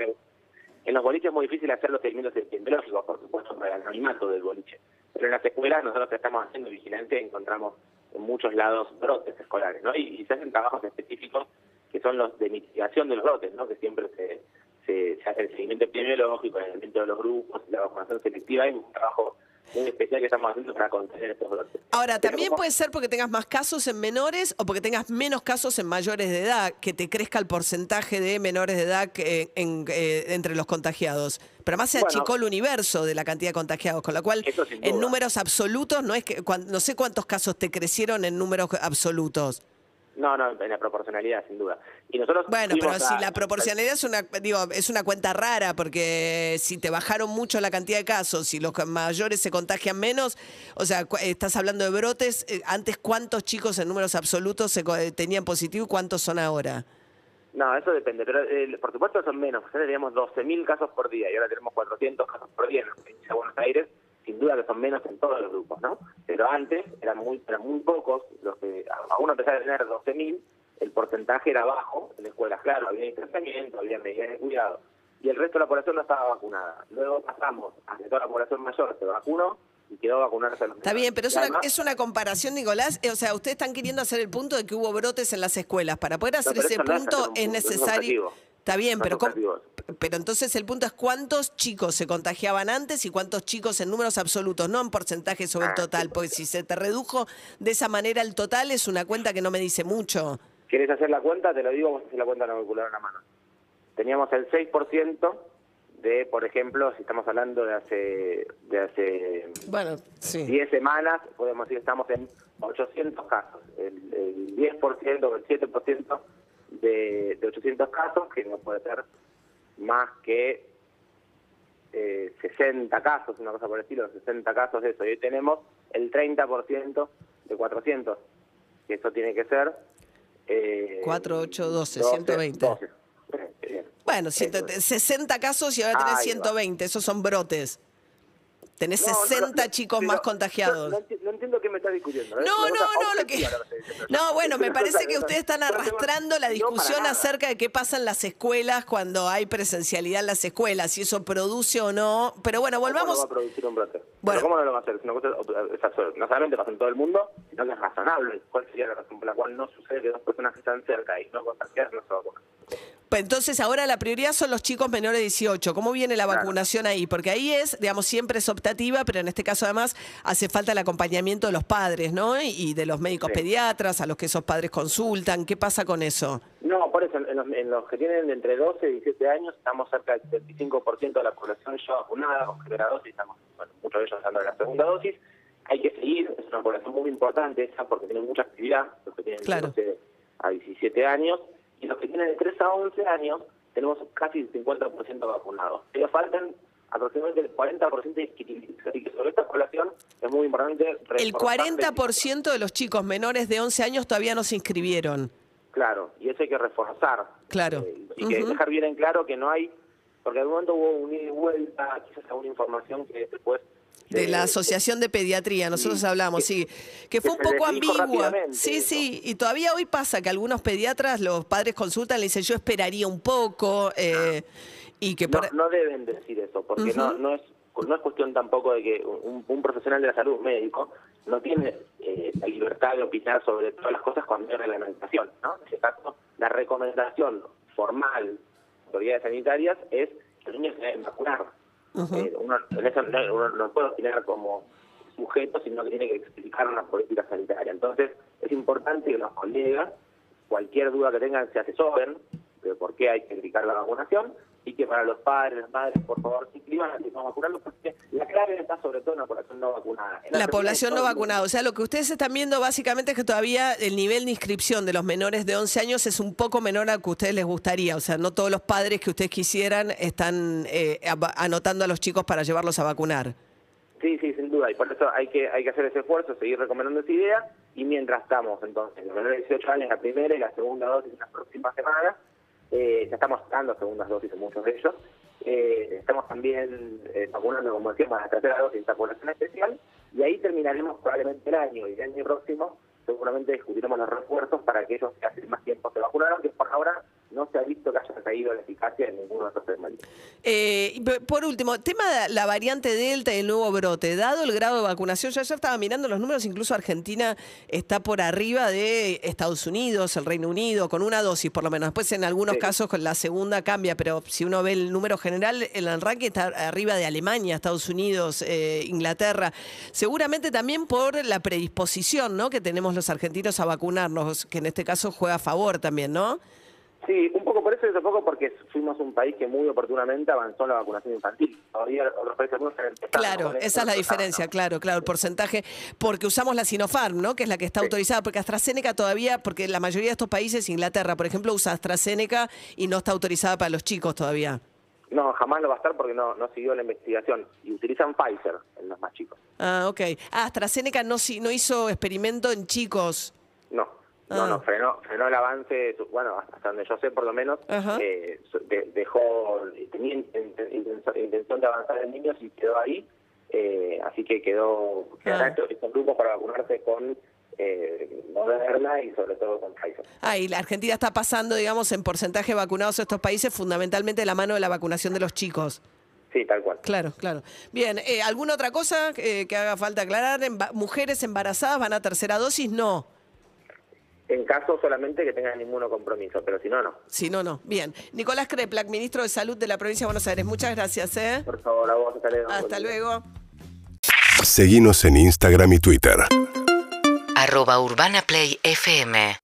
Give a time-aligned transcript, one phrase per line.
[0.84, 4.28] En los boliches es muy difícil hacer los seguimientos epidemiológicos, por supuesto, para el anonimato
[4.28, 4.81] del boliche.
[5.12, 7.75] Pero en las escuelas nosotros estamos haciendo vigilancia y encontramos
[8.12, 9.94] en muchos lados brotes escolares, ¿no?
[9.94, 11.46] Y, y se hacen trabajos específicos
[11.90, 13.67] que son los de mitigación de los brotes, ¿no?
[13.67, 14.40] que siempre se,
[14.87, 18.93] se, hace el seguimiento epidemiológico, el seguimiento de los grupos, la vacunación selectiva, hay un
[18.93, 19.37] trabajo
[19.75, 21.81] muy especial que estamos haciendo para contener estos brotes.
[21.90, 25.79] Ahora, también puede ser porque tengas más casos en menores o porque tengas menos casos
[25.79, 29.85] en mayores de edad, que te crezca el porcentaje de menores de edad que, en,
[29.88, 31.40] eh, entre los contagiados.
[31.64, 35.00] Pero además se achicó el universo de la cantidad de contagiados, con lo cual en
[35.00, 39.62] números absolutos, no es que no sé cuántos casos te crecieron en números absolutos.
[40.18, 41.78] No, no, en la proporcionalidad, sin duda.
[42.10, 46.56] Y nosotros bueno, pero si la proporcionalidad es una, digo, es una cuenta rara, porque
[46.58, 50.36] si te bajaron mucho la cantidad de casos y los mayores se contagian menos,
[50.74, 54.82] o sea, estás hablando de brotes, eh, antes cuántos chicos en números absolutos se
[55.12, 56.84] tenían positivo y cuántos son ahora.
[57.52, 59.62] No, eso depende, pero eh, por supuesto son menos.
[59.62, 62.94] Nosotros teníamos 12.000 casos por día y ahora tenemos 400 casos por día en la
[62.94, 63.88] provincia de Buenos Aires
[64.28, 65.98] sin duda que son menos en todos los grupos, ¿no?
[66.26, 70.38] Pero antes eran muy, eran muy pocos los que, aún a pesar de tener 12.000,
[70.80, 74.80] el porcentaje era bajo en escuelas, claro, había distanciamiento, había medidas de cuidado,
[75.22, 76.84] y el resto de la población no estaba vacunada.
[76.90, 79.56] Luego pasamos a que toda la población mayor se vacunó
[79.88, 83.00] y quedó vacunarse a los Está bien, pero es una, es una comparación, Nicolás.
[83.02, 85.56] Eh, o sea, ustedes están queriendo hacer el punto de que hubo brotes en las
[85.56, 85.96] escuelas.
[85.96, 88.30] Para poder hacer ese punto es, necesario.
[88.58, 89.19] Está bien, pero,
[89.99, 94.19] pero entonces el punto es cuántos chicos se contagiaban antes y cuántos chicos en números
[94.19, 97.26] absolutos, no en porcentaje sobre el ah, total, porque si se te redujo
[97.58, 100.38] de esa manera el total es una cuenta que no me dice mucho.
[100.69, 101.55] ¿Quieres hacer la cuenta?
[101.55, 103.19] Te lo digo, vamos a hacer la cuenta en la calculadora en la mano.
[103.96, 105.37] Teníamos el 6%
[106.02, 110.44] de, por ejemplo, si estamos hablando de hace de hace bueno, sí.
[110.44, 112.29] 10 semanas, podemos decir que estamos en
[112.61, 113.62] 800 casos.
[113.79, 116.20] El, el 10% o el 7%
[116.82, 119.02] de, de 800 casos, que no puede ser
[119.78, 120.66] más que
[121.92, 125.04] eh, 60 casos, una cosa por el estilo, 60 casos de eso.
[125.04, 125.61] Y hoy tenemos
[125.92, 127.08] el 30%
[127.47, 128.18] de 400,
[128.87, 129.73] que eso tiene que ser...
[130.47, 132.66] Eh, 4, 8, 12, 120.
[134.04, 137.78] Bueno, 60 casos y ahora tenés 120, esos son brotes.
[138.78, 140.90] Tenés 60 chicos más contagiados.
[140.90, 142.38] No, entiendo qué me estás discutiendo.
[142.38, 142.44] ¿eh?
[142.47, 143.44] No, no, no, lo que...
[144.08, 148.04] No, bueno, me parece que ustedes están arrastrando la discusión acerca de qué pasa en
[148.04, 152.35] las escuelas cuando hay presencialidad en las escuelas, si eso produce o no.
[152.44, 153.18] Pero bueno, volvamos...
[153.18, 154.02] ¿Cómo no va a producir un brote?
[154.23, 154.40] Bueno.
[154.40, 155.00] ¿Cómo no lo va a hacer?
[155.04, 158.42] no solamente pasa en todo el mundo, sino que es razonable.
[158.50, 161.20] ¿Cuál sería la razón por la cual no sucede que dos personas que están cerca
[161.20, 162.42] y no contagiadas no se vacunan?
[163.08, 165.72] Pues entonces ahora la prioridad son los chicos menores de 18.
[165.72, 167.06] ¿Cómo viene la vacunación ahí?
[167.06, 170.78] Porque ahí es, digamos, siempre es optativa, pero en este caso además hace falta el
[170.78, 172.38] acompañamiento de los padres, ¿no?
[172.38, 175.46] Y de los médicos pediatras, a los que esos padres consultan.
[175.46, 176.42] ¿Qué pasa con eso?
[176.60, 180.44] No, por eso, en los, que tienen entre 12 y 17 años, estamos cerca del
[180.46, 184.42] 75% de la población ya vacunada con primera dosis, estamos, bueno, muchos de ellos dando
[184.42, 185.14] la segunda dosis.
[185.64, 189.22] Hay que seguir, es una población muy importante esa porque tiene mucha actividad, los que
[189.22, 189.98] tienen de 12
[190.40, 191.40] a 17 años
[191.80, 193.42] y los que tienen de 3 a 11 años
[193.75, 195.82] tenemos casi el 50% vacunados.
[195.92, 196.54] Pero faltan
[196.90, 198.87] aproximadamente el 40% de inscritos.
[198.87, 200.99] Así que sobre esta población es muy importante...
[201.18, 205.30] El 40% de los chicos menores de 11 años todavía no se inscribieron.
[205.70, 207.26] Claro, y eso hay que reforzar.
[207.49, 207.85] Claro.
[207.87, 209.70] Eh, y que dejar bien en claro que no hay,
[210.23, 213.61] porque de momento hubo un ida y vuelta, quizás alguna información que después...
[214.10, 216.66] De la Asociación de Pediatría, nosotros sí, hablamos, sí,
[217.10, 218.32] que fue un que poco ambigua.
[218.52, 222.54] Sí, sí, y todavía hoy pasa que algunos pediatras, los padres consultan, le dicen, yo
[222.54, 224.42] esperaría un poco, eh,
[224.98, 225.54] y que No, por...
[225.54, 227.42] no deben decir eso, porque no, no es
[227.86, 230.90] no es cuestión tampoco de que un, un profesional de la salud, médico,
[231.26, 235.56] no tiene eh, la libertad de opinar sobre todas las cosas cuando hay reglamentación, ¿no?
[235.56, 237.42] En este caso, la recomendación
[237.76, 240.08] formal de autoridades sanitarias es
[240.44, 241.46] que los niños se deben vacunar.
[241.95, 244.64] Eh, uno, en eso no, uno no puede opinar como
[245.16, 247.73] sujeto, sino que tiene que explicar una política sanitaria.
[247.73, 249.92] Entonces, es importante que los colegas,
[250.49, 252.16] cualquier duda que tengan, se asesoren
[252.70, 254.32] de por qué hay que aplicar la vacunación
[254.64, 257.62] y que para los padres, las madres, por favor, se inscriban a que no vacunarlos,
[257.62, 260.20] porque la clave está sobre todo en la población no vacunada.
[260.25, 261.42] En La población no vacunada.
[261.42, 264.84] O sea, lo que ustedes están viendo básicamente es que todavía el nivel de inscripción
[264.84, 267.44] de los menores de 11 años es un poco menor al que a ustedes les
[267.44, 267.96] gustaría.
[267.96, 271.00] O sea, no todos los padres que ustedes quisieran están eh,
[271.37, 273.34] anotando a los chicos para llevarlos a vacunar.
[274.00, 276.58] Sí, sí, sin duda, y por eso hay que hay que hacer ese esfuerzo, seguir
[276.58, 280.38] recomendando esa idea, y mientras estamos, entonces, los menores de 18 años, la primera y
[280.38, 282.14] la segunda dosis en las próximas semanas,
[282.70, 284.94] eh, ya estamos dando segundas dosis en muchos de ellos,
[285.44, 289.78] eh, estamos también eh, vacunando, como decíamos, la tercera dosis esta población especial,
[290.12, 294.84] y ahí terminaremos probablemente el año, y el año próximo seguramente discutiremos los refuerzos para
[294.87, 297.92] que ellos que hace más tiempo se vacunaron, que por ahora no se ha visto
[297.92, 300.08] que haya caído la eficacia en ninguno de estos tratamientos.
[300.42, 304.16] Eh, por último, tema de la variante Delta y el nuevo brote.
[304.16, 307.37] Dado el grado de vacunación, yo ayer estaba mirando los números, incluso Argentina
[307.68, 311.88] está por arriba de Estados Unidos, el Reino Unido, con una dosis por lo menos.
[311.88, 312.61] Después en algunos Sí.
[312.61, 316.47] casos con la segunda cambia, pero si uno ve el número general, el arranque está
[316.47, 319.52] arriba de Alemania, Estados Unidos, eh, Inglaterra.
[319.92, 322.49] Seguramente también por la predisposición ¿no?
[322.49, 326.40] que tenemos los argentinos a vacunarnos, que en este caso juega a favor también, ¿no?
[327.07, 330.31] Sí, un poco por eso y otro poco porque fuimos un país que muy oportunamente
[330.33, 331.59] avanzó en la vacunación infantil.
[331.73, 332.59] Todavía otros países
[333.12, 334.50] Claro, esa es la diferencia, no.
[334.50, 335.64] claro, claro, el porcentaje,
[335.99, 337.35] porque usamos la Sinopharm, ¿no?
[337.37, 337.87] Que es la que está Sí.
[337.87, 342.50] autorizada, porque AstraZeneca todavía, porque la mayoría de estos países, Inglaterra, por ejemplo, usa AstraZeneca
[342.76, 344.61] y no está autorizada para los chicos todavía.
[345.11, 347.47] No, jamás lo va a estar porque no, no siguió la investigación.
[347.64, 349.38] Y utilizan Pfizer en los más chicos.
[349.59, 350.00] Ah, ok.
[350.33, 353.33] Ah, AstraZeneca no, no hizo experimento en chicos.
[354.30, 354.49] No, no, Ah.
[354.49, 357.58] no, frenó, frenó el avance, bueno, hasta donde yo sé por lo menos,
[358.00, 358.40] eh,
[358.94, 359.61] dejó,
[359.92, 363.06] tenía inten- intención de avanzar en niños y quedó ahí.
[363.50, 365.49] eh, así que quedó, Ah.
[365.49, 367.16] estos, grupos para vacunarse con
[367.56, 370.04] eh, Moderna y sobre todo con Pfizer.
[370.20, 374.26] Ah, y la Argentina está pasando, digamos, en porcentaje vacunados a estos países, fundamentalmente de
[374.26, 375.80] la mano de la vacunación de los chicos.
[376.32, 376.78] Sí, tal cual.
[376.82, 377.42] Claro, claro.
[377.73, 380.40] Bien, eh, ¿alguna otra cosa eh, que haga falta aclarar?
[380.40, 382.70] Emba- ¿Mujeres embarazadas van a tercera dosis?
[382.70, 383.06] No.
[384.28, 386.94] En caso solamente que tengan ninguno compromiso, pero si no, no.
[387.06, 387.61] Si no, no.
[387.64, 387.94] Bien.
[388.12, 390.44] Nicolás Kreplak, ministro de Salud de la provincia de Buenos Aires.
[390.44, 391.16] Muchas gracias.
[391.16, 391.42] ¿eh?
[391.44, 392.50] Por favor, a vos, hasta luego.
[392.50, 393.23] Hasta luego.
[394.42, 396.16] Seguinos en Instagram y Twitter.
[397.37, 399.38] arroba Urbana Play FM